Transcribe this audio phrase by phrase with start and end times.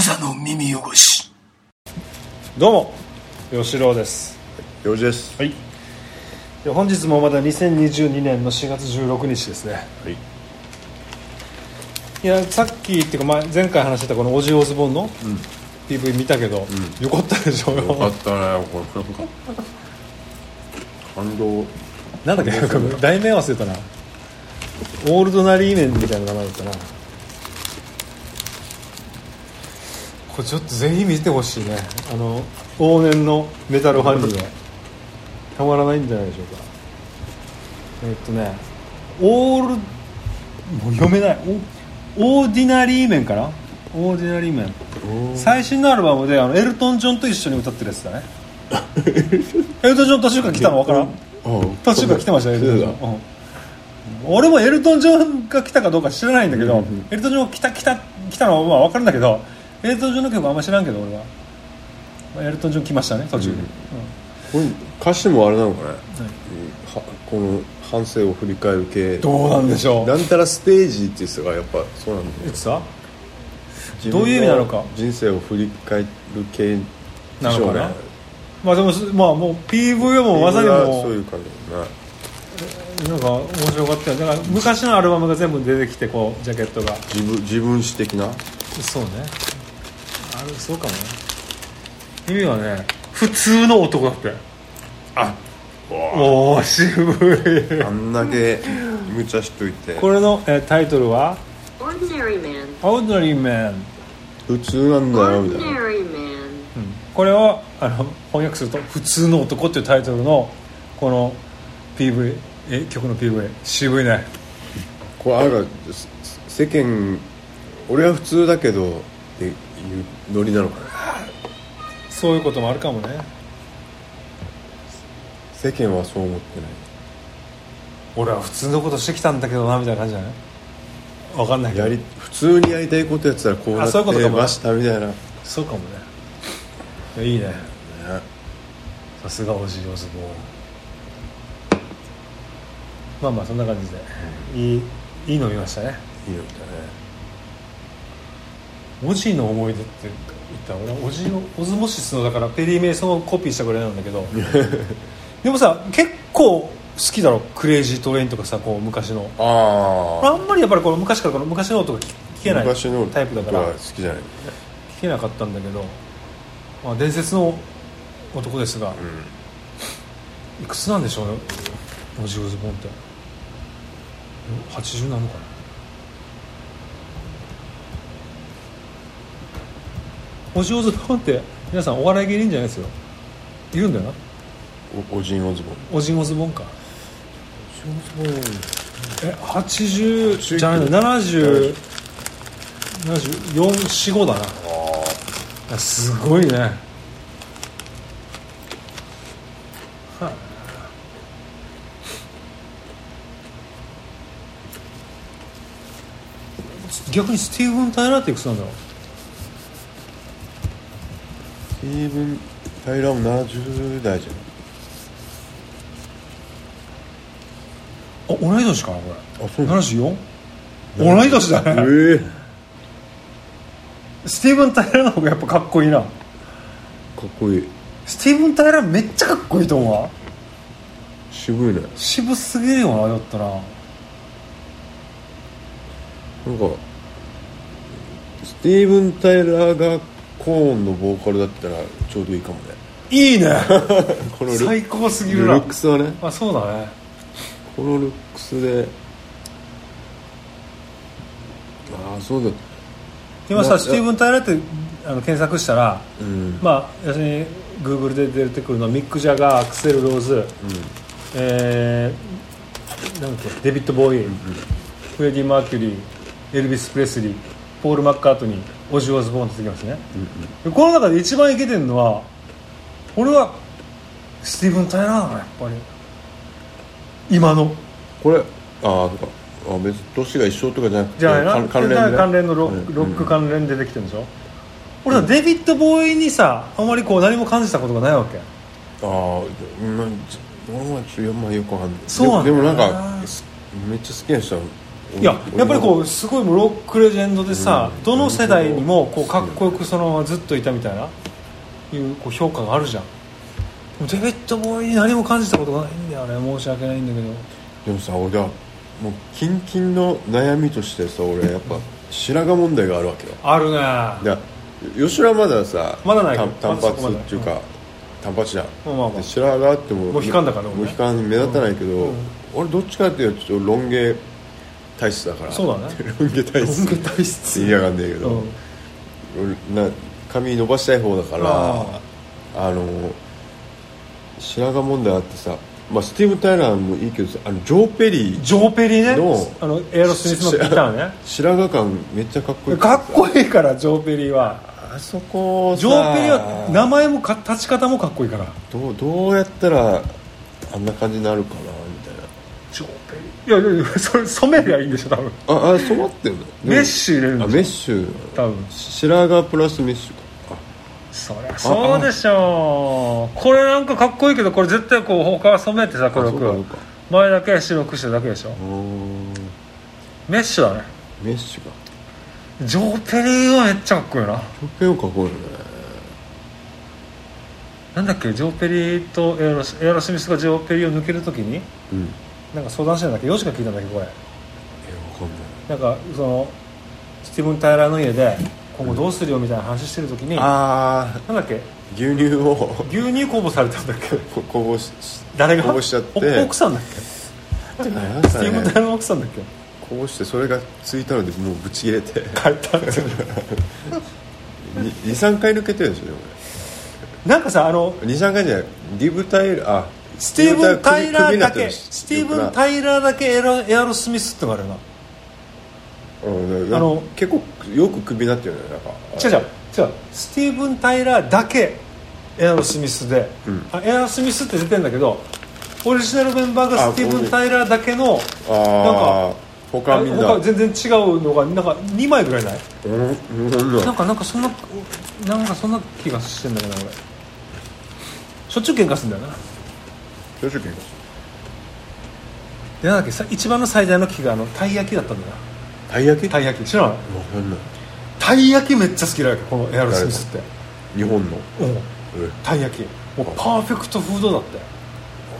[0.00, 1.30] 無座の耳汚し。
[2.56, 2.94] どうも
[3.52, 4.38] 吉郎です。
[4.82, 5.36] よしです。
[5.36, 5.52] はい。
[6.64, 9.74] で本日もまだ2022年の4月16日ですね。
[9.74, 10.16] はい。
[12.24, 15.10] いやさっきっていうか前前回話してたこのオジー・オズボーンの
[15.86, 16.66] PV 見たけど、
[17.02, 17.94] よかったでしょうよ。
[17.94, 19.04] かよったねこれ。
[21.14, 21.66] 感動。
[22.24, 22.52] なんだっけ
[23.02, 23.74] 題名忘れたな。
[25.10, 26.70] オールドナリーメンみたいな名前だったな
[30.40, 31.76] これちょっとぜひ見てほしいね。
[32.10, 32.40] あの
[32.78, 34.44] 往年のメタルファンには
[35.58, 36.62] たまらないんじゃないでしょうか。
[38.04, 38.56] えっとね
[39.20, 39.76] オールも
[40.88, 41.38] う読めない。
[42.16, 43.50] オオーディナリーメンかな？
[43.94, 45.36] オーディナリーメン。
[45.36, 48.22] 最新のアルバムであのエルトン・ジョンと一緒に歌ってるやつだね。
[49.84, 51.08] エルトン・ジョン途中から来たの分からん？
[51.84, 53.20] 途中から来てましたよエルトン・ジョン、うん。
[54.34, 57.98] 俺もエルトン・ジョンが来たかどうか知らないんだけど、エルトン・ジョンが来た来た
[58.30, 59.40] 来たのはまあ分かるんだけど
[59.82, 61.22] エルトン・ジョンの曲あんま知らんけど俺は、
[62.36, 63.54] まあエルトン・ジョン来ましたね途中で、
[64.52, 64.64] これ
[65.00, 65.94] 歌詞もあれなのかね、
[66.94, 69.18] はこの反省を振り返る系。
[69.18, 70.06] どうなんでしょう。
[70.06, 72.80] なんたらステージって言ってたからやっぱそうなんだよいつさ
[73.96, 74.84] 自分どういう意味なのか。
[74.94, 76.06] 人生を振り返る
[76.52, 76.82] 系で
[77.40, 77.80] なのかな？
[77.80, 77.94] しょうね
[78.62, 81.90] まあでもまあもう PV はもうまさにもそういう感じだよね
[83.08, 84.18] なんか面白かったよ。
[84.18, 86.94] だから昔のアルバムが全部出てきてこうジャケットが。
[87.14, 88.30] 自分自分史的な？
[88.82, 89.10] そうね
[90.58, 90.98] そうかもね。
[92.28, 94.32] 意味はね普通の男だって。
[95.16, 95.34] あ
[95.90, 97.12] おお渋
[97.78, 97.82] い。
[97.82, 98.60] あんだけ
[99.12, 99.94] 無茶しといて。
[99.94, 101.36] これの、えータイトルは
[101.78, 103.74] ？Ordinary man.「Ordinary Man
[104.46, 105.66] 普通なんだよみたいな。
[105.66, 106.30] Ordinary man.」
[107.14, 110.50] これをあの翻訳すると「普通の男」っていうタイトルの
[110.98, 111.34] この
[111.98, 112.36] PV
[112.70, 114.24] え曲の PV 渋いね。
[115.18, 115.64] これあれが
[116.48, 117.18] 世間
[117.88, 119.02] 俺は普通だけど
[119.80, 120.86] いうノリなのかね。
[122.08, 123.20] そういうこともあるかもね。
[125.54, 126.70] 世間はそう思ってない。
[128.16, 130.32] 俺は普通のことしてきたんだけどなみたいな感じじゃない？
[131.36, 131.84] 分かんないけど。
[131.84, 135.84] やり普通にやりたいことやってたらこうなあってましたみたいな、ね、そうかもね。
[137.16, 137.54] いやいいね。
[139.22, 140.22] さすがおじいおずぼう。
[143.22, 143.98] まあまあそんな感じで、
[144.56, 144.82] いい
[145.26, 145.98] いいの見ましたね。
[146.26, 146.58] いいのみたい
[149.04, 150.14] おじいの思い出って言っ
[150.66, 154.26] たら俺おじいのオズモシスのだからペリー・メイソンをコピーしたぐらいなんだけど。
[155.42, 159.22] でもさ結構好きだろ Crazy Train とかさこう昔の。
[159.22, 162.64] なあ俺あんまりやっぱりこの昔からこの昔の音が聞聞けない
[163.10, 163.58] タイプだから。
[163.60, 164.22] は好きじゃない。
[164.98, 165.84] 聞けなかったんだけど、
[166.84, 167.54] まあ、伝説の
[168.34, 168.92] 男ですが、
[170.62, 171.34] いくつなんでしょうね
[172.22, 172.88] オジー・オズボーンって。
[172.88, 172.90] ん
[174.74, 175.49] 80なのかな
[180.54, 181.40] オジー・オズボーンって
[181.70, 182.86] 皆さんお笑い芸人じゃないですよ。
[183.72, 184.12] いるんだよな。
[185.12, 185.74] おおじんおズボン。
[185.92, 186.64] オジン・オズボーンか。
[189.22, 191.74] え80じゃないの？70
[193.54, 194.40] 7445だな。
[195.72, 196.58] あすごいね。
[196.58, 196.72] は
[200.22, 200.32] あ。
[207.12, 208.89] 逆にスティーブン・タイラーっていくつなんだろう？
[211.90, 212.38] スティーブン・
[212.86, 214.34] タイラーも70代じゃん。
[218.32, 219.02] あ同い年かなこ
[219.40, 219.44] れ。
[219.44, 220.16] あそうなの 74?
[220.98, 221.82] 同い年だね。
[221.82, 222.20] え
[224.24, 224.28] え。
[224.28, 225.98] スティーブン・タイラーの方がやっぱかっこいいな。
[226.00, 226.06] か
[227.26, 227.68] っこいい。
[228.06, 230.08] スティーブン・タイラーめっちゃかっこいいと思うわ。
[231.32, 231.80] 渋いね。
[231.96, 233.46] 渋すぎるよなだったら。
[233.46, 233.60] なん
[236.56, 236.68] か
[238.44, 241.76] スティーブン・タイラーがコーンのボーカルだったら
[242.08, 242.60] ちょうどいいかもね。
[243.10, 243.54] いいね。
[244.38, 245.54] このル最高すぎるな。
[245.54, 246.12] ルックスはね。
[246.22, 246.88] あそうだね。
[247.76, 248.88] このルックスで。
[251.92, 252.50] ああそうだ。
[253.48, 254.58] 今さなスティーブン・タイラーって
[255.06, 256.58] あの検索したら、うん。
[256.62, 257.44] まあ要するに
[257.82, 260.44] グーグルで出てくるのはミック・ジャガーアクセル・ローズ、
[261.34, 262.40] えー
[263.20, 264.28] なんだっけデビッド・ボーイ、
[265.16, 267.34] フレディ・マーキュリーエルビス・プレスリー
[267.82, 269.98] ポール・マッカートニーオジー・オズボーンって出てきますね、
[270.64, 272.22] でこの中で一番イケてるのは
[273.16, 273.52] 俺は
[274.42, 275.74] スティーブン・タイラーだなやっぱり。
[277.30, 277.72] 今の。
[278.22, 278.44] これああ
[278.82, 279.26] そうか。
[279.68, 281.52] あ別に年が一緒とかじゃなくてじゃないな。
[281.52, 284.24] 関関連関連のロック,、ロック関連で出てきてるんでしょ、
[285.04, 288.38] 俺はデビッド・ボーイにさあんまりこう何も感じたことがないわけ。
[288.38, 288.42] あ
[289.02, 290.00] あうん
[290.68, 292.00] 俺はちょっとまあよくわかんない。
[292.06, 292.88] そうなんだででもなんな
[293.20, 293.44] かす
[293.88, 294.62] めっちゃ好きな人は
[295.18, 298.02] いややっぱりこうすごいもうロックレジェンドでさ、うん。
[298.04, 301.08] どの世代にもこうかっこよくそのままずっといたみたいな
[301.92, 303.04] いうこう評価があるじゃん。
[303.98, 306.58] でもデビッド・ボーイに何も感じたことがないんだよね。
[306.58, 307.34] 申し訳ないんだけど。
[307.86, 308.46] でもさ俺は
[309.02, 311.76] もうキンキンの悩みとしてさ俺やっぱ
[312.10, 313.34] 白髪問題があるわけよ。
[313.42, 313.78] あるね。
[313.78, 314.38] いや
[314.96, 316.36] 吉田はまださまだない？
[316.36, 317.60] 単発っていうか、
[318.22, 319.16] 単発じゃん、まあまあまあ。
[319.18, 320.74] で白髪あってもモヒカンだからね。
[320.74, 322.14] モヒカン目立たないけど、うん。
[322.54, 324.14] 俺どっちかっていうとちょっとロン毛
[325.00, 325.52] 体質だから。
[325.52, 325.94] そうだね。
[326.18, 327.60] ロン毛体質ロン毛体質って。
[327.60, 328.44] 言いやがんねえけど、うん。
[329.74, 329.90] 俺な
[330.30, 331.86] 髪伸ばしたい方だからあ
[332.54, 332.70] あ。
[332.72, 332.84] の
[334.38, 335.56] 白髪問題あってさ、
[335.90, 339.16] まあ、スティーブ・タイラーもいいけどさあのジョー・ペリージョー・ペリーね。
[339.16, 341.14] のあのエアロスミスのギターね。
[341.24, 342.78] 白髪感めっちゃかっこいい。
[342.78, 344.60] かっこいいからジョー・ペリーは。
[344.92, 348.46] あそこさジョー・ペリーは名前もか立ち方もかっこいいから。
[348.72, 350.02] どうどうやったら
[350.72, 351.69] あんな感じになるかな
[353.46, 355.32] いやいやいやそれ染めりゃいいんでしょ多分。
[355.48, 356.46] ああ染まってんの？
[356.62, 357.48] メッシュ入れるんでしょ。
[357.48, 358.12] あメッシュ。
[358.36, 358.66] 多分。
[358.70, 360.14] 白髪プラスメッシュ
[360.48, 360.58] か。
[361.10, 363.36] そりゃそうでしょう。
[363.36, 366.64] これなんかかっこいいけどこれ絶対こう他は染めてさ黒く
[367.10, 368.50] 前だけ白くしてるだけでしょ。
[370.28, 370.84] メッシュだね。
[371.22, 371.70] メッシュか。
[372.62, 374.34] ジョー・ペリーはめっちゃかっこいいな。
[374.34, 375.38] とってもかっこいいよね。
[377.96, 381.62] なんだっけジョー・ペリーとエアロスエアロスミスがジョー・ペリーを抜けるときに？
[381.92, 382.08] うん
[382.54, 383.86] なんか相談してんだっけ？4時か聞いたんだけ？
[383.86, 384.06] どこれ。
[384.06, 385.38] えわかんない。
[385.68, 386.48] なんかその
[387.22, 388.36] スティーブン・タイラーの家で
[388.76, 391.60] 今後どうするよみたいな話してるときに、ああなんだっけ？
[391.94, 392.84] 牛乳を。
[392.88, 394.16] 牛乳公募されたんだっけ？
[394.34, 394.90] ここぼし
[395.36, 395.62] 誰が？
[395.64, 396.40] こぼしちゃって。
[396.40, 396.88] お奥さんだっけ？
[396.96, 397.32] ス
[397.82, 399.40] ティーブン・タイラーの奥さんだっけ？
[399.88, 402.20] こぼしてそれがついたのでもうぶち切れて。
[402.20, 402.78] 帰った。
[402.78, 402.90] って
[405.04, 406.18] 23回抜けてるでしょでも
[407.26, 408.66] なんかさあの23回じゃない。
[408.98, 409.86] ディブタイラーあ
[410.20, 414.74] スティーブン・タイラーだけ首スティーブン・タイラーだけエアエアロスミスってのがあるよ
[416.68, 417.42] なあの結構
[417.74, 418.90] よく首になってるよねなんか。
[419.26, 419.92] 違う違う違う。
[420.12, 421.76] スティーブン・タイラーだけ
[422.38, 423.66] エアロスミスで、うん。
[423.72, 425.18] あエアロスミスって出てんだけど
[425.86, 429.32] オリジナルメンバーがあスティーブン・タイラーだけのああ
[429.72, 430.26] 他はみんな。
[430.28, 432.58] 他全然違うのがなんか2枚ぐらいない？
[433.84, 434.50] なんかなんかそんな
[435.26, 436.90] なんかそんな気がしてんだけど俺。
[438.50, 439.28] しょっちゅう喧嘩すんだよな
[440.40, 440.70] どうしようか
[442.82, 445.36] でなんだっけさ一番の最大の気があのたい焼きだったんだよな。
[445.92, 446.28] たい焼き？
[446.28, 446.64] たい焼き。
[446.64, 447.58] 知らないわかんない。
[448.18, 450.40] たい焼きめっちゃ好きだよこのエアロスミスって。
[450.96, 451.36] 日本の？
[451.60, 451.68] うん。
[451.68, 451.78] え。
[452.42, 452.86] たい焼き。
[453.18, 454.58] もうパーフェクトフードだって。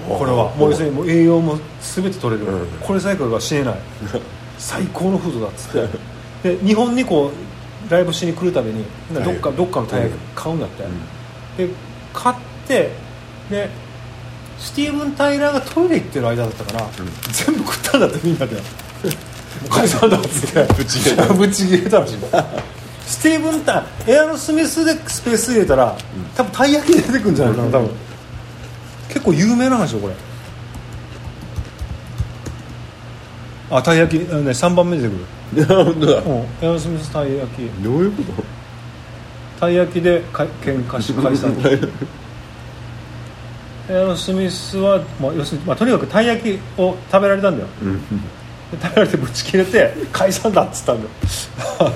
[0.08, 0.52] これは。
[0.52, 2.66] あもう要するにもう栄養も全て取れる、うん。
[2.80, 3.74] これさえ食えば死ねない。
[4.58, 5.88] 最高のフードだっつっ
[6.42, 6.56] て。
[6.56, 7.30] で日本にこ
[7.88, 10.84] うライブしに来るたびにどっかどっかのたい焼き買うんだって、
[11.56, 11.72] で
[12.12, 12.36] 買っ
[12.66, 12.90] て
[13.50, 13.70] で
[14.60, 16.86] スティーブン・タイラーがトイレ行ってる間だったから、
[17.32, 18.54] 全部食ったんだってみんなで。
[18.56, 18.60] も
[19.66, 20.74] う解散だっつって。
[20.74, 21.32] ぶち切れた。
[21.34, 22.16] ぶち切れたらしい。
[23.06, 25.96] スティーブン・タエアロスミスでスペース入れたら、
[26.36, 27.90] 多分たい焼き出てくるんじゃないかな多分。
[29.08, 30.14] 結構有名な話よこれ。
[33.72, 35.20] あたい焼きあのね3番目に出てく
[35.56, 35.66] る。
[35.66, 35.74] だ。
[35.76, 35.92] うん。
[35.92, 37.68] エアロスミスたい焼き。
[37.82, 38.42] どういうこと？
[39.60, 41.52] たい焼きでか喧嘩し解散
[43.90, 47.68] エアロスミスは、まあ、要するに、まあ、とにかくたい焼きを食べられたんだよ。
[47.82, 48.00] うん。
[48.00, 48.06] で
[48.80, 51.10] 食べられてぶち切れて解散だっつったんだよ。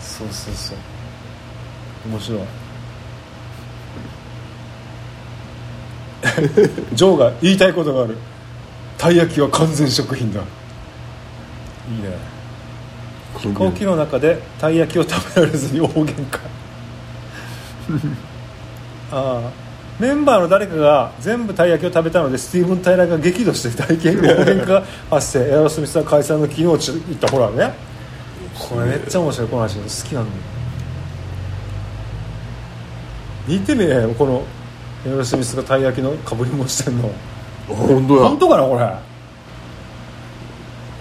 [0.00, 0.76] そうそうそう。
[2.10, 2.40] 面白い。
[6.94, 8.16] ジョーが言いたいことがある。
[8.98, 10.40] たい焼きは完全食品だ。
[10.40, 10.44] い
[12.00, 12.16] いね。
[13.38, 16.40] 飛行機の中でたい焼きを食べられずに大喧嘩。
[19.12, 25.48] ああメンバーの誰かが全部たい焼きを食べたのでスティーブン・タイラーが激怒して大喧嘩が発生。
[25.48, 27.72] エアロスミスは解散の昨日言ったほらね。
[28.58, 29.76] これめっちゃ面白いこの話。
[29.78, 30.26] 好きなの。
[33.46, 34.44] 見てみえこの
[35.06, 37.10] エアロスミスがたい焼きのかぶりもしてんの。
[37.68, 38.80] 本当だ本当かなこれ。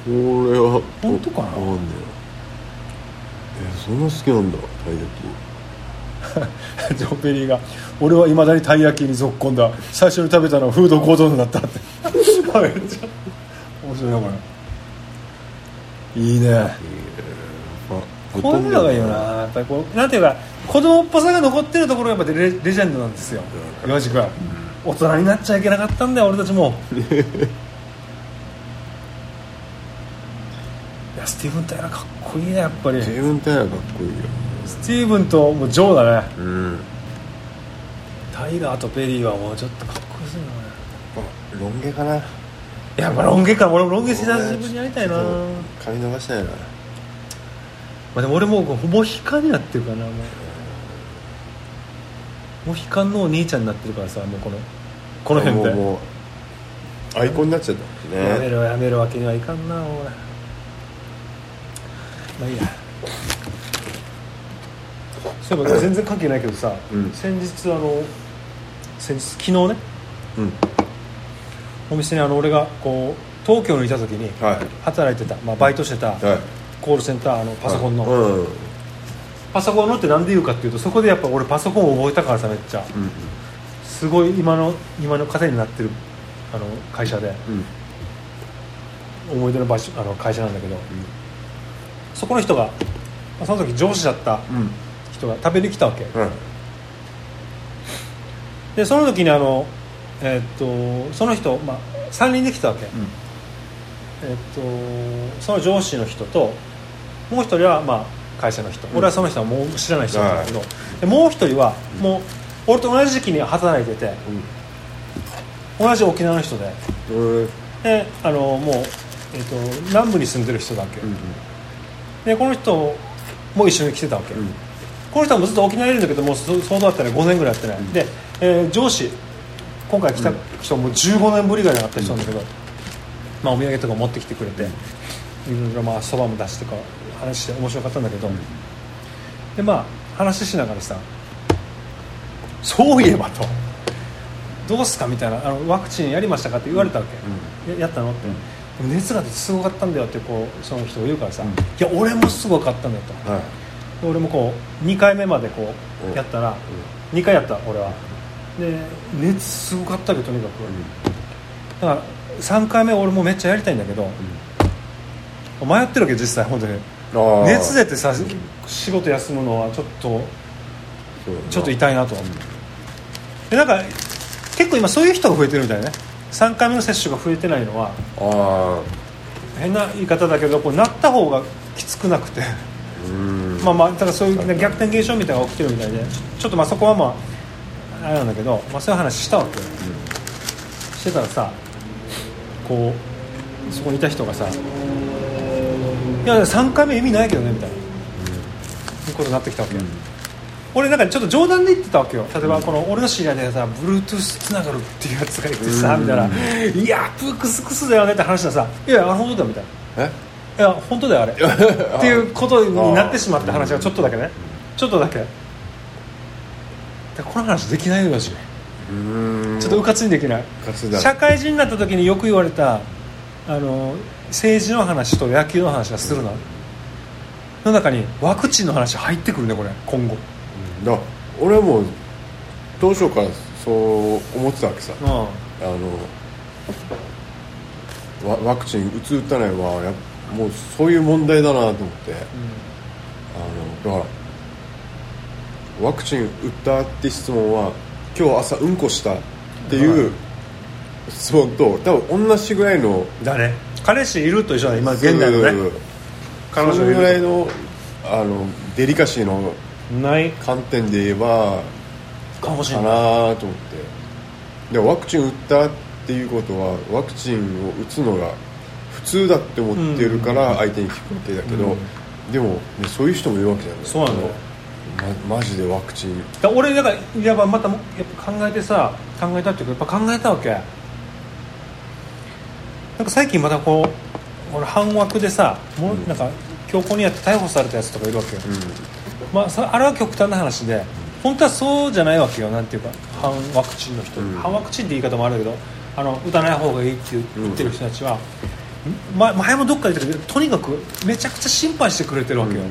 [0.03, 1.47] これは本当かな。
[1.47, 1.79] わかんね
[3.61, 5.50] ええそんな好きなんだたい焼き
[6.97, 7.59] ジョー・ペリーが
[7.99, 9.69] 「俺はいまだにたい焼きにぞっこんだ。
[9.91, 11.79] 最初に食べたのはフードコートになった」って。
[12.11, 14.27] 面白いなこ
[16.15, 16.21] れ。
[16.21, 16.53] いいね。
[16.53, 16.69] あ
[18.41, 19.13] こういうのがいいよな。
[19.13, 20.35] やっぱりこうなんていうか
[20.67, 23.41] 子供っぽさが残ってるところがやっぱりレレジェンドなんですよ。
[23.85, 24.23] 岩地君。
[24.83, 26.73] 大人になっちゃいけなかったんだよ俺たちも。
[31.15, 32.97] いやスティーブン・タイラーかっこいいねやっぱり。
[32.97, 34.13] 自分タイラーかっこいいよ
[34.71, 36.27] スティーブンともうジョーだね。
[36.37, 36.79] うん。
[38.33, 40.47] タイラーとペリーはもうちょっとかっこいいですよね
[41.17, 42.17] あロン毛かな。
[42.17, 42.21] い
[42.97, 43.69] やまあロン毛か。
[43.69, 45.21] 俺もロン毛久しぶりにやりたいな、
[45.83, 46.49] 髪伸ばしたいな。
[46.49, 46.55] ま
[48.17, 50.13] あ、でも俺もうモヒカンになってるかなもう。
[52.67, 54.57] モヒカンのお兄ちゃんになってるからさもうこの
[55.23, 55.73] この辺で。
[55.73, 55.97] もう
[57.19, 59.81] アイコンになっちゃったしやめねろやめるわけにはいかんなおい
[62.39, 62.63] まあいいや
[65.41, 67.11] そういえば全然関係ないけどさ、うん。
[67.11, 68.01] 先日あの
[68.99, 69.59] 先日昨日ね
[70.37, 70.53] うん。
[71.89, 74.67] お店にあの俺がこう東京にいた時にはい。
[74.83, 76.39] 働いてた、まあ、バイトしてたはい。
[76.81, 78.47] コールセンターあのパソコンの、うんうん。
[79.53, 82.83] パソコンのってなんで言うかっていうとそこでやっぱ俺パソコンを覚えたからさめっちゃ。
[83.83, 85.89] すごい今の今の糧になってる
[86.53, 87.29] あの会社で。
[87.29, 87.63] うん。
[89.31, 90.75] 思い出の場所あの会社なんだけど、
[92.13, 92.71] そこの人がま
[93.43, 94.69] あその時上司だったうん
[95.21, 96.03] 人が食べに来たわけ。
[96.03, 96.29] うん。
[98.75, 99.65] でその時にあの
[100.21, 101.77] えーっとその人、まあ、
[102.11, 102.85] 3人で来たわけ、
[104.23, 104.37] えーっ
[105.37, 106.51] とその上司の人と
[107.29, 108.05] もう一人はまあ
[108.39, 108.91] 会社の人、ん。
[108.97, 110.61] 俺はその人はもう知らない人なんだけど、
[110.99, 112.21] でもう一人はもう
[112.67, 114.13] 俺と同じ時期に働いてて
[115.79, 116.73] 同じ沖縄の人で。
[117.11, 117.49] うん
[117.83, 118.75] であのもう、
[119.33, 121.15] えー、と南部に住んでる人だっけ、うん。
[122.25, 122.95] でこの人
[123.55, 124.53] も一緒に来てたわけ、うん
[125.11, 128.05] この人はもうずっと沖縄にいるんだけどもうそ相当だったら5年ぐらいやってない、で、
[128.39, 129.09] えー上司
[129.89, 132.41] 今回来た人もう15年ぶりぐらいに会った人なんだけど、
[133.43, 134.65] まあ、お土産とか持ってきてくれて、い
[135.49, 136.77] ろいろまあそばも出してとか
[137.19, 138.29] 話して面白かったんだけど、
[139.57, 139.85] でまあ
[140.17, 140.95] 話しながらさ
[142.63, 143.45] そういえばと
[144.69, 145.07] どうすか？
[145.07, 146.57] みたいなあのワクチンやりましたか？
[146.57, 147.05] って言われたわ
[147.65, 148.11] け、ややったの？
[148.11, 153.41] って、でも熱が出てすごかったんだよってこうその人が言うからさ、うんいや俺もすごかったんだよと、はい。
[153.41, 153.45] で
[154.03, 154.53] 俺もこ
[154.83, 155.73] う2回目までこ
[156.05, 156.55] うんうやったら、
[157.13, 157.91] 2回やった俺は。
[158.59, 158.77] で
[159.19, 160.51] 熱すごかったけどとにかく、
[161.81, 162.01] だから
[162.39, 164.09] 3回目俺もめっちゃやりたいんだけど、
[165.65, 166.79] 迷ってるわけ実際本当に。
[167.45, 168.13] 熱出てさ
[168.67, 170.21] 仕事休むのはちょっと
[171.49, 172.15] ちょっと痛いなと。
[173.49, 173.81] でなんか
[174.57, 175.91] 結構今そういう人が増えてるみたいね。
[176.31, 178.79] 3回目の接種が増えてないのはあ
[179.59, 181.43] 変な言い方だけどこうなった方が
[181.75, 182.41] きつくなくて
[183.63, 186.03] まあまあだからそういう逆転現象みたいなのが起きてるみたいで
[186.39, 187.15] ちょっとまあそこはま
[188.03, 189.65] ああれなんだけど、まあ、そういう話したわけよ、
[190.97, 191.51] してたらさ
[192.67, 192.93] こ
[193.69, 194.47] うそこにいた人がさ
[196.25, 197.79] 「いや3回目意味ないけどね」みたいな、い
[199.11, 199.75] うことになってきたわけ、
[200.73, 202.25] 俺なんかちょっと冗談で言ってたわけよ。
[202.33, 206.01] 例えばこの俺の知り合いでさ Bluetooth つながるっていうやつがいてさうん。
[206.01, 206.27] みたいな
[206.81, 209.63] 「いやプクスクスだよね」って話したらさ「いやあれ本当だよ」みたい
[209.97, 210.03] な。
[210.05, 210.30] え？
[210.61, 211.33] いや本当だよあれ。
[211.33, 214.29] っていうことになってしまった話がちょっとだけね。
[214.77, 215.17] ちょっとだけ。
[215.17, 215.25] で
[217.25, 218.35] この話できないよマジで。
[218.91, 219.57] うん。
[219.59, 220.43] ちょっとうかつにできない。
[221.01, 222.79] 社会人になった時によく言われた
[223.47, 223.95] あの
[224.27, 226.29] 政治の話と野球の話はするな。
[227.65, 229.69] の中にワクチンの話入ってくるねこれ。
[229.87, 230.15] 今後。
[230.85, 230.95] だ
[231.39, 231.85] 俺はもう
[232.79, 233.27] 当初から
[233.65, 234.93] そう思ってたわけさ。
[235.01, 235.07] うん。
[235.09, 235.27] あの
[238.23, 239.93] ワワクチン打つ打たないはやっ
[240.33, 242.13] もうそういう問題だなと思って。
[243.33, 244.09] あのだか
[245.81, 246.29] らワクチン打っ
[246.65, 247.71] たって質問は
[248.17, 249.17] 今日朝うんこしたっ
[249.69, 250.11] ていう
[251.09, 255.71] 質問と多分同じぐらいの誰彼氏いると一緒だね今現代のね。
[256.51, 257.47] 彼女ぐらいの
[258.05, 258.45] あの
[258.75, 259.53] デリカシーの
[260.01, 260.31] ない。
[260.31, 261.61] 観点で言えば
[262.41, 262.93] かもしれかない。
[262.93, 263.57] なと思っ
[264.69, 264.73] て。
[264.73, 265.69] でワクチン打ったっ
[266.05, 268.33] ていうことはワクチンを打つのが
[268.91, 272.31] 普通だって思ってるから相手に聞くわけだけど、うん。
[272.31, 273.85] でも、ね、そういう人もいるわけじゃない。
[273.85, 274.29] そうなんだよ
[275.27, 276.21] まマジでワクチン。
[276.41, 277.77] だ俺だからやっぱまたやっ
[278.23, 280.49] ぱ考えてさ考えたっていうかやっぱ考えたわけ。
[280.49, 280.57] な
[283.03, 283.87] んか最近またこ
[284.53, 286.29] う俺半枠でさもうなんか
[286.67, 288.41] 強行にやって逮捕されたやつとかいるわけよ、
[289.33, 290.83] まあ、そあれは極端な話で
[291.23, 292.89] 本当はそうじゃないわけよなんていうか
[293.21, 294.33] 反ワクチンの人、うん。
[294.33, 295.55] 反ワクチンって言い方もあるけど
[295.97, 298.19] あの打たない方がいいって言ってる人たちは、
[299.17, 302.61] ま、前もどっかで言ったけどとにかくめちゃくちゃ心配してくれてるわけよ、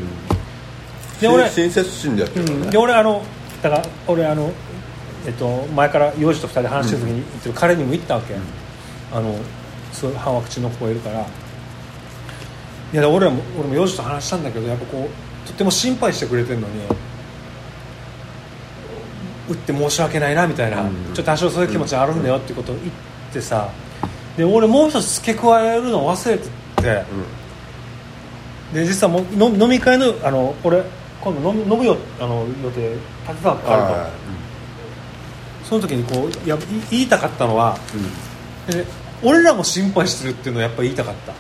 [1.21, 3.23] で俺親切心でやってるからうん、ねで俺あの
[3.63, 4.53] だから俺あの、
[5.27, 8.35] えっと、前から幼児と2人で話してる時に言ってる彼にも言ったわけ、
[9.13, 9.37] あの
[9.93, 11.27] そういう反ワクチンの子がいるから。
[12.93, 16.75] いや俺らも俺も幼児と話したんだけどやっぱこうとっても心配してくれてるのに
[19.49, 20.95] 打って申し訳ないなみたいな、うん。
[21.07, 22.91] ちょっと多少そういう気持ちあるんだよってことを言っ
[23.33, 23.71] てさ
[24.37, 27.05] で俺もう一つ付け加えるのを忘れてて、
[28.73, 30.83] で実はもう飲み会のあの俺
[31.21, 32.95] 今度飲む飲むよあの予定
[33.29, 33.93] 立てたうんからと。
[33.93, 34.11] は
[35.65, 36.59] その時にこういやい
[36.91, 37.79] 言いたかったのは
[38.67, 38.85] で
[39.23, 41.33] 俺らも心配してるっていうのをやっぱ言いたかった。
[41.33, 41.37] あ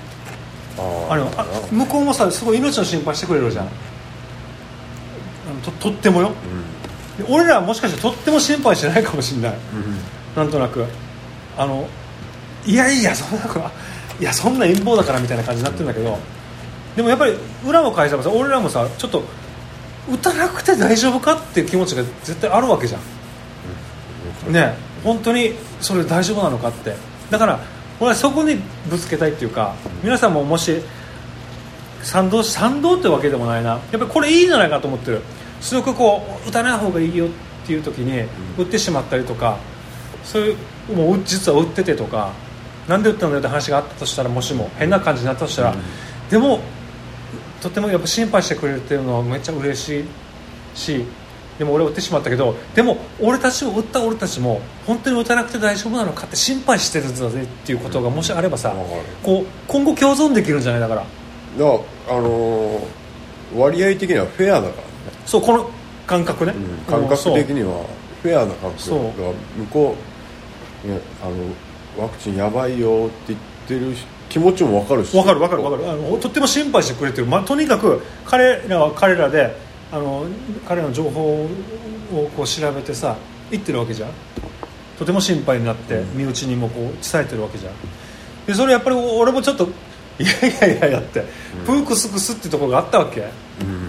[1.11, 3.67] あのあ向こうもさすごい命の心配してくれるじゃん。
[3.67, 3.69] あ
[5.55, 6.33] のととってもよ。
[7.19, 9.55] で俺らはもしかしてとっても心配してないかもしれない。
[10.37, 10.85] なんとなく。
[11.57, 11.89] あの
[12.67, 13.71] いやいやそんなこと
[14.21, 16.19] いやそんな陰謀だからみたいな感じになってるんだけど
[16.97, 17.35] でもやっぱり
[17.67, 19.23] 裏も返せばさ俺らもさちょっと
[20.11, 22.99] 打たなくて大丈夫かっていう気持ちが絶対あるわけじゃ
[24.49, 24.53] ん。
[24.53, 24.75] ね
[25.05, 26.95] 本当にそれ大丈夫なのかって。
[27.31, 27.61] だから
[28.01, 28.57] 俺はそこに
[28.91, 30.83] ぶつけたいっていうか皆さんももし
[32.03, 33.71] 賛同賛同ってわけでもないな。
[33.71, 35.23] やっぱりこれいいんじゃないかと思ってる。
[35.61, 37.29] すごくこう打たない方がいいよっ
[37.67, 38.27] ていう時に
[38.59, 39.59] 打ってしまったりとか
[40.25, 40.57] そうい
[40.91, 42.33] うもう実は打っててとか
[42.89, 45.75] なんで打ったんだよって話があったとしたらもしも変な感じになったとしたら、
[46.31, 46.61] でも
[47.61, 50.05] とてもやっぱ心配してくれるっていうのはめっちゃ嬉しい
[50.79, 51.05] し
[51.59, 60.81] でも俺は打ってしまったけどでも俺たちも打った俺たちも本当に打たなくて大丈夫なのかって心配してるんだぜっていうことがもしあればさ、わかるこう今後共存できるんじゃない？
[60.81, 61.03] だから。
[61.03, 63.01] だからあのー
[63.53, 64.79] 割合的にはフェアだからね、
[65.27, 65.69] そうこの
[66.07, 66.79] 感覚ね、うん。
[66.91, 67.85] 感覚的には
[68.23, 69.05] フェアな感覚そう。
[69.07, 69.97] だから向こ
[70.85, 71.35] う、ね、あの
[71.99, 73.97] ワクチンやばいよって言ってる
[74.29, 75.17] 気持ちも分かるし。
[75.17, 75.91] わかるわかるわかる。
[75.91, 79.57] あのとっても心配してくれてる、まあ、とにかく彼らは彼らで
[79.93, 80.27] あの
[80.67, 81.49] 彼らの情報を
[82.37, 83.17] こう調べてさ
[83.51, 84.11] 言ってるわけじゃん。
[84.99, 87.73] とても心配になって、身内にもこう伝えてるわけじゃん。
[88.47, 89.65] でそれやっぱり俺もちょっと
[90.19, 91.25] いやいやいやいやって、
[91.65, 93.21] プークスクスってところがあったわけ。
[93.21, 93.25] う
[93.65, 93.89] ん。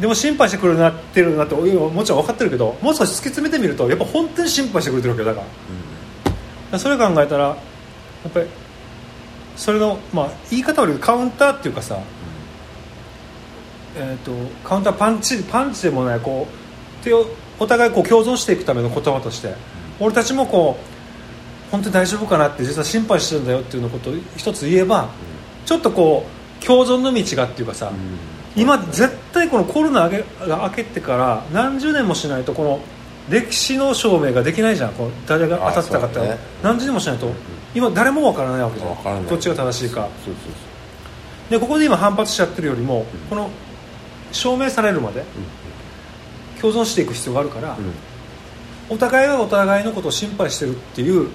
[0.00, 1.64] でも心配してくれるなってるなっても
[2.04, 5.46] ちろん分かってるけどもう少し突き詰めてみるとやっぱ本当に心配してくれてるわけよだから。
[5.46, 5.87] だから
[6.76, 7.56] それ考えたらや
[8.28, 8.46] っぱり
[9.56, 11.98] それの、まあ、言い方悪いカウンターっていうかさ、
[13.96, 14.32] えー、と
[14.68, 17.26] カウンターパンチパンチでもないこう手を
[17.58, 19.54] お互いこう共存していくための言葉として
[19.98, 25.08] 俺たちもこう本当に大丈夫かなって実は心配してるんだよっていうのことを一つ言えば
[25.66, 26.24] ちょっとこ
[26.62, 27.92] う共存の道がっていうかさ、
[28.56, 32.80] 今絶対このコロナが明けてから何十年もしないとこの
[33.30, 34.92] 歴史の証明ができないじゃん。
[34.94, 36.38] こう誰が当たってたかって、ね。
[36.62, 37.30] 何十年もしないと
[37.74, 39.26] 今誰もわからないわけじゃん。
[39.26, 40.08] どっちが正しいか。
[41.50, 43.50] でここで今反発しちゃってるよりもこの
[44.32, 45.24] 証明されるまで
[46.60, 47.76] 共存していく必要があるから、
[48.88, 51.28] お互いがお互いのことを心配してるっていう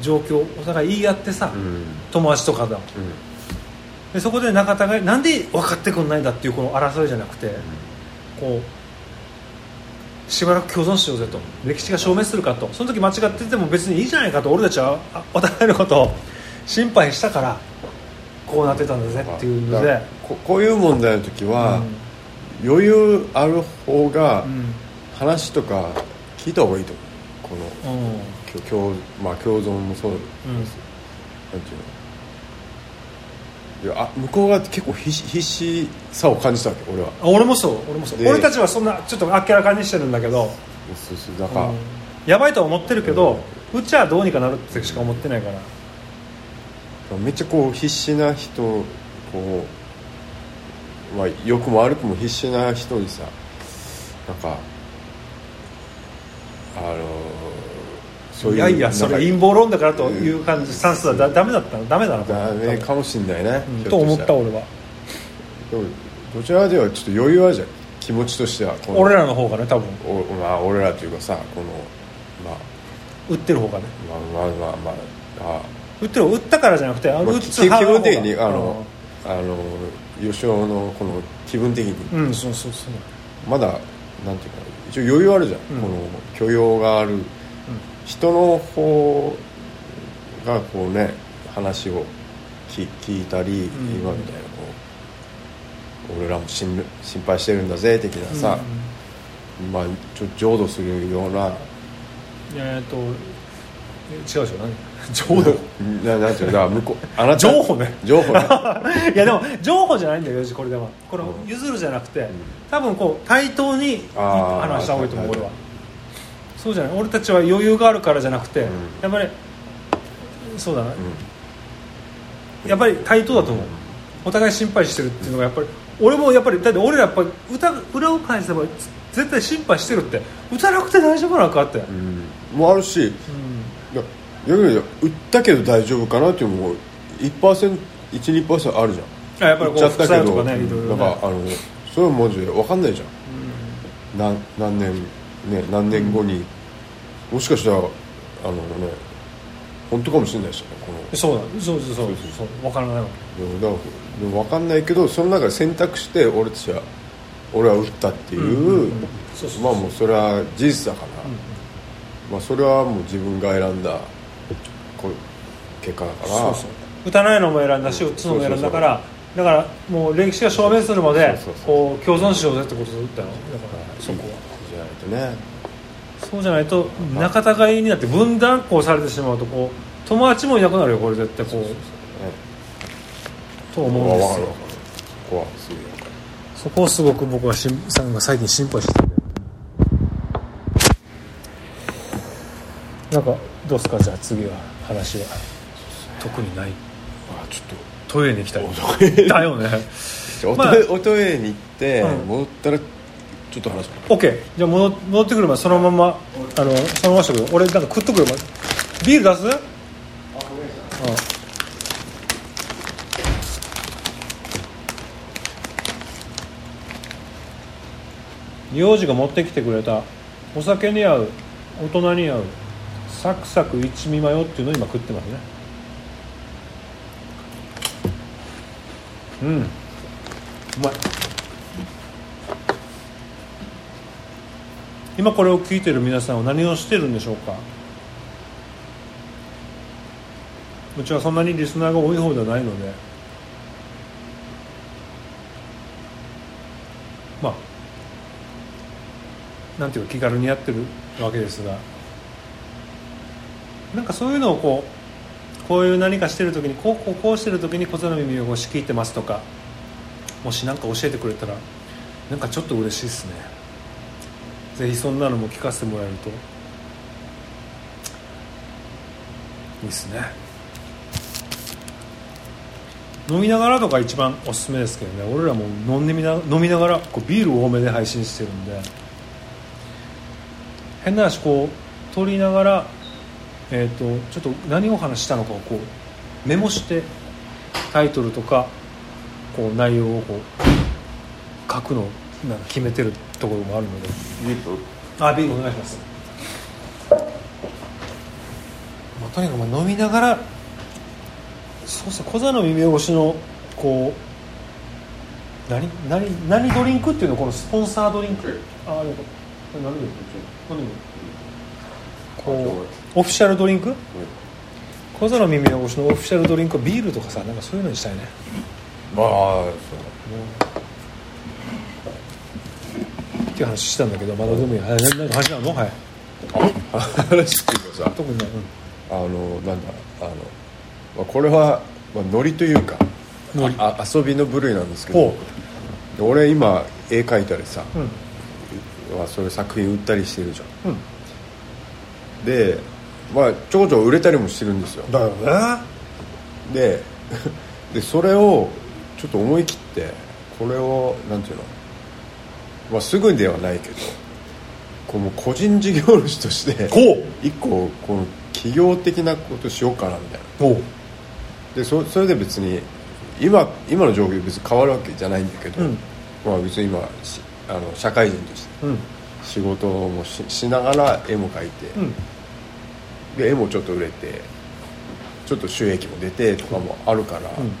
[0.00, 1.84] 状況お互い言い合ってさ、うん。
[2.10, 2.76] 友達とかだ。
[2.76, 2.82] うん。
[4.12, 7.54] でそこで仲違いなんで分かってくんないんだっていうこの争いじゃなくて
[8.38, 8.81] こう
[10.32, 11.38] しばらく共存しようぜと。
[11.66, 12.66] 歴史が証明するかと。
[12.72, 14.50] その時間違ってても別にいいじゃないかと。
[14.50, 16.12] 俺たちはあお互いのことを
[16.66, 17.60] 心配したから
[18.46, 20.00] こうなってたんだぜっていうので。
[20.26, 21.82] ここういう問題の時は、
[22.64, 24.74] 余裕ある方がうん。
[25.18, 25.90] 話とか
[26.38, 26.94] 聞いた方がいいと
[27.44, 27.68] 思う。
[27.82, 28.20] このうん。
[28.70, 30.54] 共共,、まあ、共存もそうです、うん。
[30.54, 31.91] なんていうの
[33.82, 37.08] いやあ向こうが結構必死必死さを感じたわけ俺は。
[37.20, 38.18] あ俺もそう俺もそう。
[38.18, 40.50] で俺たちはそんなちょっとあっけらかにしてるんだけど、
[40.94, 41.76] そうそうだから、うん。
[42.26, 43.40] やばいとは思ってるけど、
[43.74, 45.58] うちはどうにかなるってしか思ってないから。
[47.18, 48.84] めっちゃこう必死な人こ
[51.14, 53.22] う、まあ、良くも悪くも必死な人にさ
[54.26, 54.56] なんか
[56.76, 56.96] あの
[58.42, 63.90] そういういやいやそれ陰謀謀論だからという感じスタンスはだダメだったのダメだなと思ダったメかもしんないね、うん。
[63.90, 64.62] と思ったら俺は。
[65.70, 65.84] でも
[66.34, 67.66] どちらではちょっと余裕あるじゃん。
[68.00, 69.00] 気持ちとしてはこの。
[69.00, 69.86] 俺らの方がね多分。
[70.08, 71.66] おまあ俺らというかさこの
[72.44, 72.58] まあ。
[73.30, 73.84] 売ってる方がね。
[74.34, 75.62] まあまあまあまああ
[76.00, 78.00] 売ってる売ったからじゃなくてあまあの売き気分つ派の方が。
[78.02, 78.86] 的にあの、
[79.24, 79.56] あの
[80.20, 82.18] 吉尾のこの気分的に。
[82.18, 82.92] うん、うん、そうそうそう。
[83.48, 83.66] まだ
[84.26, 84.58] なんていうか
[84.90, 85.60] 一応余裕あるじゃん。
[85.80, 85.96] この
[86.34, 87.18] 許容がある
[88.06, 89.36] 人の方
[90.46, 91.14] がこうね
[91.54, 92.04] 話を
[92.70, 93.64] 聞聞いたり、ん。
[94.00, 94.46] 今みたいなこ
[96.14, 98.58] う俺らも心心配してるんだぜ的なさ、
[99.72, 99.84] まあ
[100.16, 101.52] ちょ浄土するような。
[102.56, 102.96] えっと
[104.10, 104.42] え違うでしょ？
[104.58, 104.72] 何？
[105.14, 105.54] 浄土？
[106.04, 107.94] ななんていうから向こうあなた情報ね。
[108.04, 108.40] 情報ね。
[109.14, 110.88] いやでも情報じゃないんだよこれでは。
[111.10, 112.28] これ譲るじゃなくて、
[112.70, 115.50] 多分こう対等に話した方がいいと思うはい俺は
[116.62, 116.98] そうじゃない？
[116.98, 118.64] 俺たちは余裕があるからじゃなくて、ん。
[119.02, 119.28] やっぱり
[120.56, 120.92] そうだな、
[122.66, 123.64] やっぱり対等だと思う、
[124.26, 125.66] お互い心配してるっていうのがやっぱり
[126.00, 128.62] 俺もやっぱりだって俺らやっぱり歌裏を返せば
[129.12, 130.22] 絶対心配してるって。
[130.52, 132.22] 歌なくて大丈夫なのかって、うん。
[132.58, 133.12] もあるしうん。
[133.94, 136.50] いや売ったけど大丈夫かなっていう。
[136.50, 136.74] のも
[137.20, 139.46] 1%12% あるじゃん。
[139.46, 140.36] あやっぱりこう売っちゃったけど
[140.88, 141.40] だからあの
[141.94, 143.08] それはマジで分かんないじゃん。
[144.18, 144.94] 何何年
[145.50, 146.44] ね何年後に、
[147.32, 148.92] もしかしたらあのね
[149.90, 150.98] 本当かもしれないしねこの。
[151.16, 152.46] そうだそうそうそうそうそう。
[152.62, 153.06] 分からないわ
[153.38, 153.78] でも
[154.20, 156.82] でも分かんないけどその中で選択して俺たちは
[157.52, 158.90] 俺は打ったっていう,、
[159.62, 161.22] まあもうそれは事実だから、
[162.30, 164.00] まあ、それはもう自分が選んだ
[164.96, 166.28] こう結果だから。
[166.28, 166.70] そうそう。
[167.06, 169.00] 打たないのも選んだし打つのも選んだから
[169.36, 173.28] だからもう歴史が証明するまでこう共存しようぜってことで打ったの。
[173.28, 173.36] だか
[173.98, 174.51] らそこは
[175.08, 175.52] じゃないとね。
[176.30, 181.66] そうじゃないと仲違いになって分断こうされてしまうとこう友達もいなくなるよこれ絶対こう。
[183.74, 184.26] と思うんですよ。
[184.28, 184.72] 分かる分かる
[185.30, 186.10] ここはすぐ分かる
[186.56, 189.12] そこをすごく僕はしんさんが最近心配してて
[193.12, 193.36] なんか
[193.68, 194.52] どうですかじゃあ次は
[194.88, 195.24] 話は。
[196.20, 196.70] 特にない。
[197.30, 197.76] あちょっと。
[198.08, 199.28] トイレに行きたい。
[199.28, 199.68] だよね。
[200.44, 200.88] おまあトイレ。
[200.88, 202.26] おトイレに行って、うん。
[202.26, 202.78] 戻ったら
[203.52, 203.90] ちょっと話す。
[204.08, 206.18] OK じゃあ戻戻ってくるまでそのまま
[206.56, 208.32] あのそのまましとく俺なんか食っとくよま
[209.06, 209.44] ビール出す？
[209.44, 209.52] うん
[218.74, 220.00] 幼児が持ってきてくれた。
[220.56, 221.28] お酒に合う。
[221.82, 222.44] 大人に合う。
[223.10, 225.38] サクサク一味マヨっていうのを今食ってますね。
[229.42, 229.56] うん。
[229.58, 229.66] う
[230.82, 230.92] まい。
[235.18, 237.54] 今これを聞いてる皆さんは何をしてるんでしょうか？
[240.98, 242.92] うちはそんなにリスナーが多い方ではないので。
[247.42, 247.54] まあ
[249.80, 250.84] なんていうか気軽にやってる
[251.20, 251.76] わけですが。
[253.94, 254.82] なんかそういうのをこ
[255.64, 259.40] うこういう何かしてる時にこうこうこうしてる時に小座の耳をこう仕切ってますとか
[260.42, 261.54] もし何か教えてくれたら
[262.30, 263.51] なんかちょっと嬉しいですね。
[264.76, 266.30] ぜひそんなのも聞かせてもらえると。
[266.30, 266.32] い
[269.84, 270.20] いですね。
[273.28, 275.34] 飲みながらとか一番おすすめですけどね。
[275.34, 278.80] 俺らも飲んでみな飲みながらこうビール多めで配信してるんで。
[281.04, 282.86] 変な話こう撮りながら
[283.74, 287.02] えー、とちょっと何を話したのかをこうメモして
[287.90, 288.66] タイトルとか
[289.56, 292.06] こう内容をこう書くの
[292.48, 294.08] なんか決めてるところもあるので。
[294.46, 294.78] ビール
[295.20, 295.98] あビールお願いします、
[299.20, 300.38] まあ、とにかくまあ飲みながら
[301.86, 303.36] そうですね小座の耳越しの
[303.76, 304.12] こ
[305.68, 308.60] う何何何ドリンクっていうのこのスポンサードリンク。
[308.86, 309.10] ああれ
[309.82, 310.00] 何で
[310.68, 310.84] 何で
[312.44, 313.94] こうオフィシャルドリンク？
[315.20, 318.26] 小座の耳の越しのオフィシャルドリンクはビールとかさなんかそういうのにしたいね。
[319.14, 319.64] まあ
[323.52, 324.80] っていう話したんだけどまだでもいい。
[324.80, 325.74] はい何か話なの？
[325.74, 325.92] はい。
[326.52, 329.16] 話っていうかさ特にない、うん。
[329.16, 330.30] あのなんだあの、
[331.16, 331.80] まあ、これは、
[332.14, 332.96] まあ、ノリというか
[333.54, 333.74] ノリ。
[333.78, 335.34] あ遊びの部類なんですけほ
[336.18, 338.08] ど俺今絵描いたりさ、うん。
[339.16, 340.92] まあ、そういう作品売ったりしてるじゃん。
[340.92, 340.98] うん。
[342.44, 342.78] で
[343.34, 345.04] まあちょこちょこ売れたりもしてるんですよ。
[345.10, 345.82] だよね。
[346.72, 347.02] で
[347.94, 348.68] でそれを
[349.18, 350.10] ちょっと思い切って
[350.58, 351.62] これをなんていうの、
[352.92, 353.94] まあ、すぐではないけど
[355.08, 356.88] この個人事業主として
[357.42, 360.76] 一個この企業的なことしようかなみたいな。
[361.74, 362.80] でそそれで別に
[363.40, 365.98] 今今の状況別に変わるわけじゃないんだけど、うん。
[366.44, 368.98] まあ、別に今しあの社会人としてうん。
[369.42, 372.14] 仕事もししながら絵も描いて、うん。
[373.36, 374.40] で絵もちょっと売れて
[375.46, 377.72] ちょっと収益も出てとかもあるから、うん。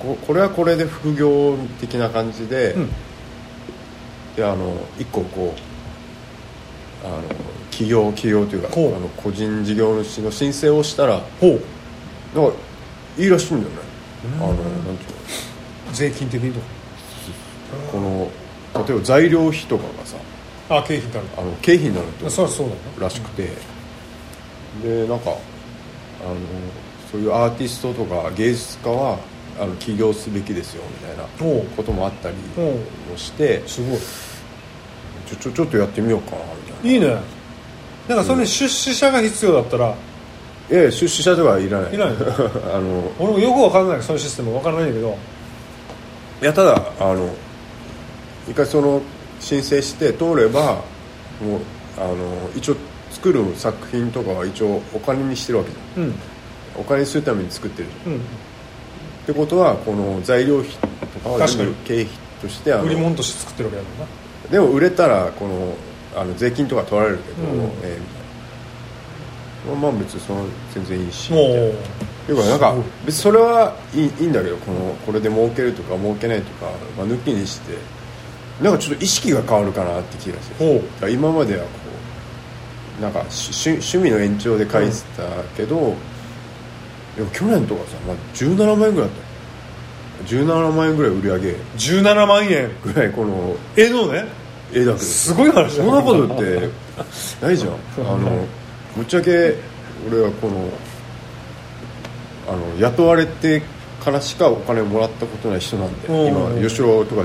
[0.00, 2.74] ここれはこれで副業的な感じで
[4.38, 5.54] あの一個こ
[7.04, 7.22] うあの
[7.70, 11.60] 企業企業というかあの個人事業主の申請をしたらほう。
[12.34, 12.56] なんか
[13.18, 13.78] いいらしいんだよね。
[14.36, 15.92] あのなんていうの。
[15.92, 16.60] 税金的にと
[17.90, 18.30] この
[18.86, 20.16] 例えば材料費とかがさ
[20.68, 21.26] かあ経費になる。
[21.36, 23.50] あの経費になるってそりゃそうだよらしくて、
[24.82, 25.38] でなんかあの
[27.10, 29.18] そういうアーティストとか芸術家は
[29.60, 31.24] あの起業すべきですよみたいな
[31.76, 32.76] こともあったりも
[33.16, 33.98] してすごい。
[35.26, 36.90] ちょちょちょっとやってみようかなみたいな。
[36.90, 37.22] いいね。
[38.08, 39.94] なんかそれに出資者が必要だったら。
[40.70, 41.94] ええ出資者とかはいらない。
[41.94, 42.16] いらない。
[42.74, 45.16] あの俺もよくわかんないそのシステムわからないんだけど。
[46.42, 47.30] いやただあの
[48.48, 49.00] 一回その
[49.38, 50.82] 申請して通れば
[51.40, 51.60] もう
[51.96, 52.16] あの
[52.56, 52.76] 一応
[53.12, 56.04] 作る作品とかは一応お金にしてるわけじゃん。
[56.04, 56.14] うん。
[56.74, 58.14] お金にするために作ってるじゃん。
[58.14, 58.20] うん
[59.22, 60.70] ってことはこの材料費
[61.22, 62.06] とか全部経費
[62.40, 64.06] として売り物として作ってるわけだもんな。
[64.50, 65.74] でも売れたらこの
[66.14, 67.60] あの税金とか取られるけど、うん。
[67.82, 67.98] え
[69.66, 71.32] まあまあ別にその全然いいし。
[71.32, 71.42] もう
[72.26, 77.76] ていうかなんか別にそれはいいいいんだけどこのこれで儲けるとか儲けないとか、まあ、抜きにして
[78.60, 80.82] なんかちょっと意識が変わるかなって気がする。
[81.10, 81.68] 今まではこ
[82.98, 85.22] うなんか趣趣味の延長で書いてた
[85.56, 85.94] けど、
[87.16, 90.44] でも去年とかさ、まあ、17万円ぐらいだったよ。
[90.44, 91.56] 17万円ぐらい売り上げ。
[91.76, 94.24] 17万円ぐらいこの絵のね
[94.72, 96.68] 絵だけどすごい話だそんなことって
[97.42, 97.72] ないじゃん。
[97.72, 98.46] あの
[98.96, 99.54] ぶっちゃけ
[100.08, 100.68] 俺はこの
[102.48, 103.62] あの雇われて
[104.02, 106.60] からしかお金をもらったことない人なんでうん。
[106.60, 107.24] 今吉郎とか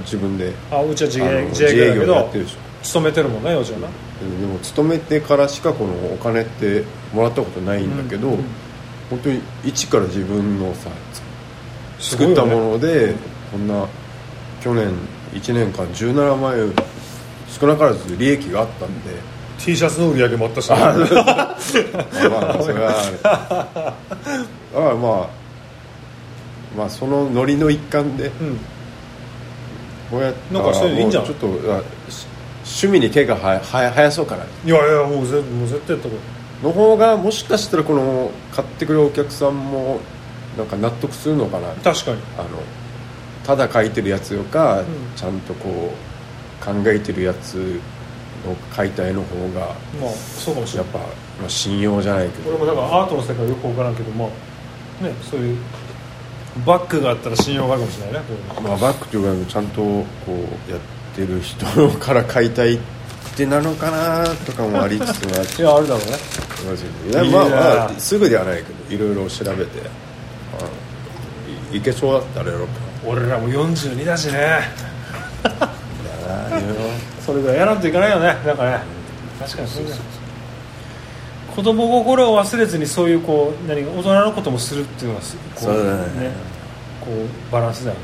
[0.00, 0.52] 自分で。
[0.70, 2.58] あうちは自営自営業やっどてるでしょ。
[2.82, 3.88] 勤めてるもんねよちはな。
[3.88, 8.44] でも勤めてからしかこのお金ってもらったことないんだけど、うんうん
[9.10, 10.90] 本当に一から自分のさ
[11.98, 13.14] 作ったもので、
[13.50, 13.86] こんな
[14.60, 14.92] 去年
[15.32, 16.72] 1年間17万円
[17.48, 19.38] 少なからず利益があったんで。
[19.58, 20.76] T シャツの売り上げもあったしね。
[20.76, 23.94] まあまあそれはだか
[24.72, 25.28] らまあ
[26.76, 28.56] まあそのノリの一環でうん。
[30.12, 31.24] こうやってなんかそういうのいいんじゃん。
[31.24, 34.44] ちょっと趣味に手がはやはや生やそうかな。
[34.44, 36.14] いやいやもうぜもう絶対やったこ
[36.62, 40.00] の方がもしかしたらこの買ってくれるお客さんも
[40.56, 41.72] なんか納得するのかな。
[41.74, 42.20] と確かに。
[42.38, 42.48] あの
[43.44, 44.84] ただ書いてるやつよか、ん。
[45.16, 45.92] ちゃんとこ
[46.60, 47.80] う考えてるやつ
[48.44, 49.68] の解体の方が
[50.00, 50.92] まあそうかもしれない。
[50.92, 51.08] やっぱ、
[51.40, 52.50] まあ、信用じゃないけど。
[52.50, 55.58] 俺もだからアートの世界よく分からんけどまあねそういう
[56.66, 58.20] バッグがあったら信用があるかもしれないね
[58.62, 60.80] まあ、バックというかちゃんとこうやっ
[61.14, 61.64] てる人
[61.98, 62.78] から解体っ
[63.36, 65.24] てなのかなとかもありつつ
[65.60, 66.16] いやあるだろうね
[67.10, 69.80] いやまあまあすぐではないけどいろいろ調べて。
[70.60, 72.74] あいいけそうだったらやろうか。
[73.06, 74.60] 俺らも42だしね。
[75.44, 76.60] なだな
[77.24, 78.26] それぐらいやらんといけないよね。
[78.44, 78.80] なんかね
[79.38, 79.96] 確かにそうだよ。
[81.54, 86.32] 子供心を忘れずにそういうこう何大人のこともするっていうのがすこそうだね。
[87.00, 88.02] こうバランスだよね。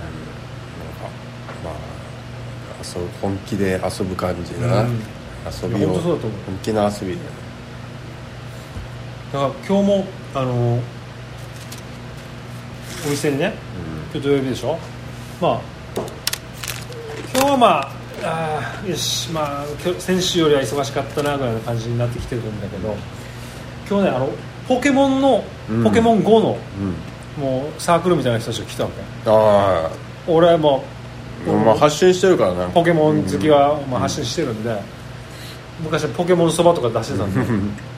[1.64, 1.74] まあ
[2.84, 5.00] 遊ぶ本気で遊ぶ感じだな、うん。
[5.62, 6.20] 遊びを本
[6.62, 7.22] 気の遊びだ
[9.38, 10.78] から今日もあの
[13.06, 13.52] お店にね
[14.12, 14.78] 今日土曜日でしょ？
[15.40, 15.60] まあ
[17.34, 17.90] 今日はまあ
[18.22, 22.94] あーよしまあ今日先週よりは忙しかったなぐらいの感じになってきてるんだけど
[23.90, 24.30] 今日ねあの
[24.68, 25.84] ポケモンの、うん。
[25.84, 26.56] ポケモン GO の
[27.36, 27.42] うん。
[27.42, 29.02] もうサークルみたいな人たちが来たわけ。
[29.26, 29.90] あ
[30.26, 30.84] 俺はも
[31.46, 32.66] あ、まあ発信してるからな。
[32.66, 34.74] うポケモン好きはまあ発信してるんで、
[35.82, 37.40] 昔はポケモンそばとか出してたんで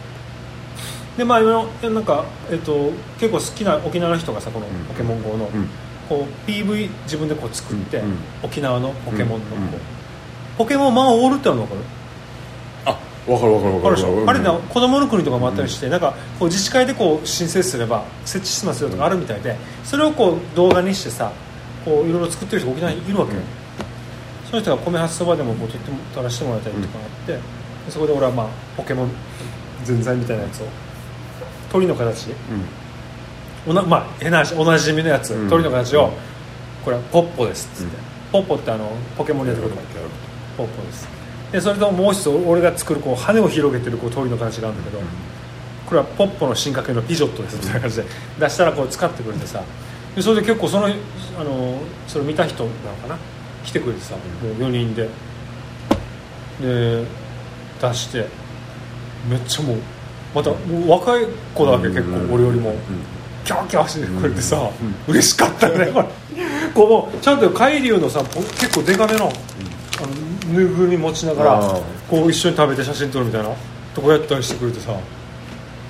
[1.17, 5.69] でまあなんか、えっと、結構好きな沖縄の人がさこのポケモン GO の、うん。
[6.09, 8.17] こう PV 自分でこう作って、うんうん。
[8.43, 9.71] 沖縄のポケモンのこう、うん
[10.57, 11.87] ポケモンマンホールってあるの分かる？
[12.87, 14.31] あ分かる分かる分かるあるでしょ、うん。
[14.31, 21.31] あれな子供の国とかもあったりして、なんかこう自治会でこう申請すれば設置しますよとかあるみたいでそれをこう動画にしてさ
[21.85, 23.45] こういろいろ作ってる人が沖縄にいるわけよ、うん。
[24.49, 27.41] その人が米発そばでもこう撮っても撮らせてもらったりとかあって、で
[27.91, 28.47] そこで俺はまあ
[28.79, 29.11] ポケモン
[29.85, 30.67] 全財みたいなやつを
[31.77, 32.29] 鳥の形。
[33.67, 35.51] おなまあ変な話おなじみのやつ、うん。
[35.51, 36.11] 鳥の形を、うん。
[36.83, 38.03] これはポッポですっつって、うん。
[38.33, 39.75] ポッポってあのポケモンでやってる。
[39.75, 40.07] ことうん
[40.57, 41.07] ポッポです。
[41.53, 45.03] でそれともう一つ俺が作るこう羽を広げてるこう鳥の形があるんだけど、
[45.85, 47.57] これはポッポの進化系のピジョットです。
[47.57, 48.05] みたいな感じで。
[48.41, 49.63] 出したらこう使ってくれてさ。
[50.15, 50.91] でそれで結構そのあ
[51.45, 53.19] のそれ見た人なのかな？
[53.65, 55.11] 来てくれてさ、もう4人で。
[56.61, 57.05] で
[57.83, 58.27] 出して。
[59.29, 59.79] めっちゃもう
[60.37, 62.75] またもう若い子だわけ結構俺よりも
[63.43, 64.71] キャーキャーしてくれてさ、
[65.09, 65.87] 嬉しかったよね。
[65.87, 66.07] こ れ
[66.75, 69.33] こうちゃんと海流のさぽ結構デカめの,、
[69.99, 73.49] あのぬいぐるみ持ちながらこう一緒に食べて写真撮るみたいな
[73.95, 74.93] とこやったりしてくれてさ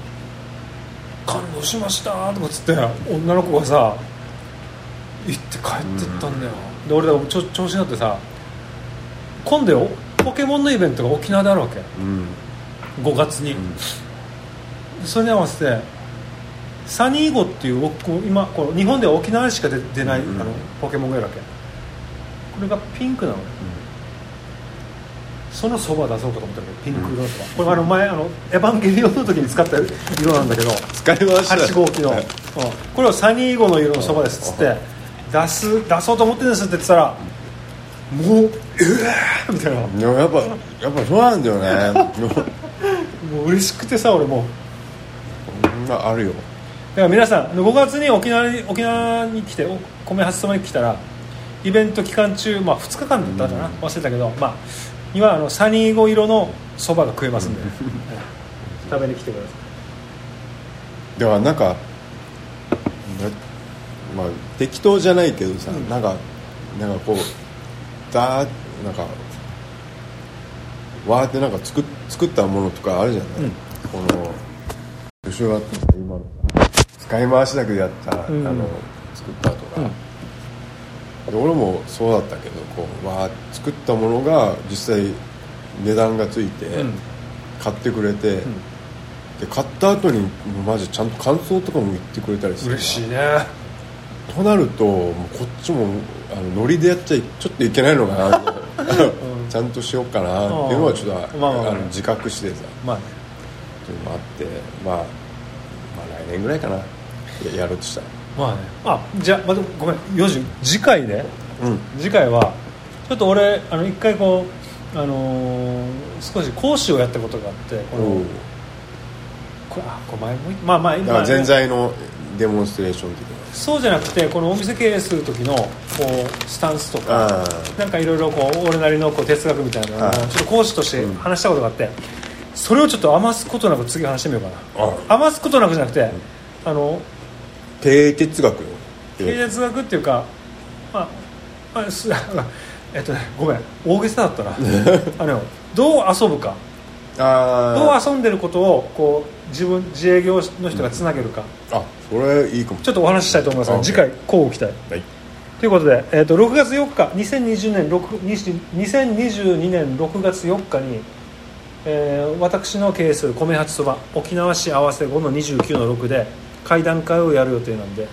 [1.26, 2.78] 「感動しました」とかっつって
[3.10, 3.96] 女の子がさ
[5.26, 6.52] 行って帰ってったんだよ、
[6.86, 8.16] で俺らちょ調子になってさ
[9.44, 9.88] 今度よ
[10.26, 11.78] ポケモンのイベントが沖縄であるわけ。
[12.00, 12.26] うん。
[13.04, 13.54] 5月に、
[15.06, 15.80] それに合わせて
[16.86, 21.40] サニーゴっていう僕今この日本では沖縄でしか出出ない、うんあのポケモンがいるわけ。
[21.40, 23.44] これがピンクなのよ、
[25.52, 31.54] そのそば出そうかと思ったけどピンク色のそば、これあの前あのエヴァンゲリオンの時に使った色なんだけど使いました。
[31.56, 32.16] 8号機の、うん。
[32.94, 34.76] これをサニーゴの色のそばですっつって
[35.32, 37.14] 出す出そうと思ってるんですって言ってたら
[38.12, 38.50] もうえ
[39.48, 39.80] えー、みたいな。
[40.12, 41.56] やっぱやっぱそうなんだよ
[41.92, 42.12] ね。
[43.32, 44.65] もう嬉しくてさ俺もう
[45.86, 45.96] そん。
[45.96, 46.30] なあるよ。
[46.30, 50.96] だから皆さん5月に沖縄に沖縄に来てお米発送に来たら
[51.62, 54.54] イベント期間中、まあ、2日間だったかな、忘れたけど、まあ、
[55.14, 57.60] 今あのサニーゴ色のそばが食えますんで、
[58.90, 59.48] 食べに来てくださ
[61.18, 61.20] い。
[61.20, 61.74] だからなんかな
[64.16, 64.26] まあ
[64.58, 66.14] 適当じゃないけどさ、なんか
[66.80, 67.16] なんかこう
[68.14, 68.48] だー
[68.84, 69.06] なんか
[71.06, 73.50] わーってなんか作っ作ったものとかあるじゃない、
[73.92, 74.30] この
[75.26, 76.22] 後ろが今の。
[76.98, 78.46] 使い回しだけでやった、ん。
[78.46, 78.68] あの
[79.14, 79.80] 作ったとか、
[81.30, 85.12] で俺もそうだったけどこうわー作ったものが実際
[85.84, 86.92] 値段がついて、ん。
[87.62, 88.42] 買ってくれて、
[89.40, 90.28] で買った後に
[90.66, 93.18] マジちゃんと感想とかも言ってくれたりする嬉しいね。
[94.34, 95.86] となるともうこっちも
[96.32, 98.54] あのノリでやっちゃいちょっといけないのかな
[99.48, 101.70] ちゃんとしようかなっていうのはちょっと、まあまあまあ。
[101.70, 102.56] あの自覚してさ。
[102.84, 103.02] まあね
[103.86, 104.44] っていうのもあって、
[104.84, 105.04] まあ、まあ
[106.28, 106.76] 来年ぐらいかな。
[106.76, 106.82] や
[107.54, 108.06] やろうとしたら。
[108.36, 108.60] まあね。
[108.84, 109.96] あじゃあ、またごめん。
[110.14, 111.24] 4時次回ね。
[111.62, 111.78] うん。
[111.98, 112.52] 次回は
[113.08, 114.44] ちょっと俺あの一回こ
[114.94, 118.24] う、あのー少し講師をやったことがあってこのおう。
[119.68, 121.92] これあこれ前もまあまあだからまあ全財の
[122.38, 123.36] デモンストレーション的な。
[123.52, 125.68] そうじゃなくてこのお店経営する時のこ
[126.00, 127.44] うスタンスとかあ
[127.78, 131.88] なんかいろいろこう俺なりのこう哲学みたいなちょっと講師として話したことがあって、
[132.56, 134.48] それをちょっと余すことなく次話してみようか
[134.82, 134.86] な。
[135.08, 136.10] あ余すことなくじゃなくて、
[136.64, 137.00] あの
[137.82, 138.66] 経営哲学よ
[139.18, 140.24] 経営哲学っていうか
[140.92, 141.08] まあ、
[141.74, 142.10] まあ、す
[142.94, 143.60] えっとねごめん。
[143.86, 144.56] 大げさだったな。
[145.20, 145.42] あの
[145.74, 146.54] どう遊ぶか。
[147.18, 152.80] あどう遊んでることをこう自分自営業の人がつなげるか、あそれいいかも。
[152.80, 153.84] ちょっとお話ししたいと思います。
[153.84, 154.72] 次回こうご期待。
[154.90, 155.02] はい。
[155.60, 158.20] ということで、えー、と6月4日2020年6
[158.76, 161.00] 2022年6月4日に、
[161.86, 166.26] えー私の経営する米八そば沖縄市合わせ5の29の6で
[166.64, 168.08] 会談会をやる予定なんで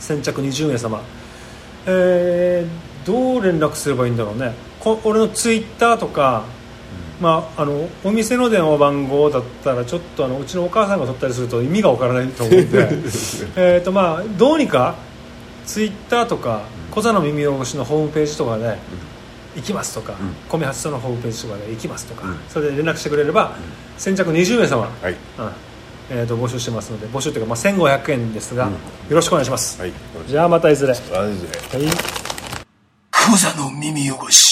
[0.00, 1.00] 先着20名様、
[1.86, 4.52] えーどう連絡すればいいんだろうね。
[4.80, 6.42] こ俺のツイッターとか、
[7.20, 12.88] まあ、あのお店の電話番号だったらちょっとあのうちのお母さんが取ったりすると意味がわからないと思うんで。
[13.54, 14.96] えーとまあどうにか
[15.64, 18.76] ツイッターとか小座の耳汚しのホームページとかで
[19.56, 20.14] 行きますとか、
[20.48, 22.38] 米八さんのホームページとかで行きますとか、うん。
[22.48, 23.56] それで連絡してくれれば、
[23.96, 25.12] 先着20名様、はい。
[25.12, 25.18] うん。
[26.08, 28.70] えー、と募集してますので募集というか、まあ、1500円ですが、よ
[29.10, 29.92] ろしくお願いします、はい。
[30.28, 32.26] じゃあまたいずれ、マジではい。
[33.10, 34.45] クザの耳汚し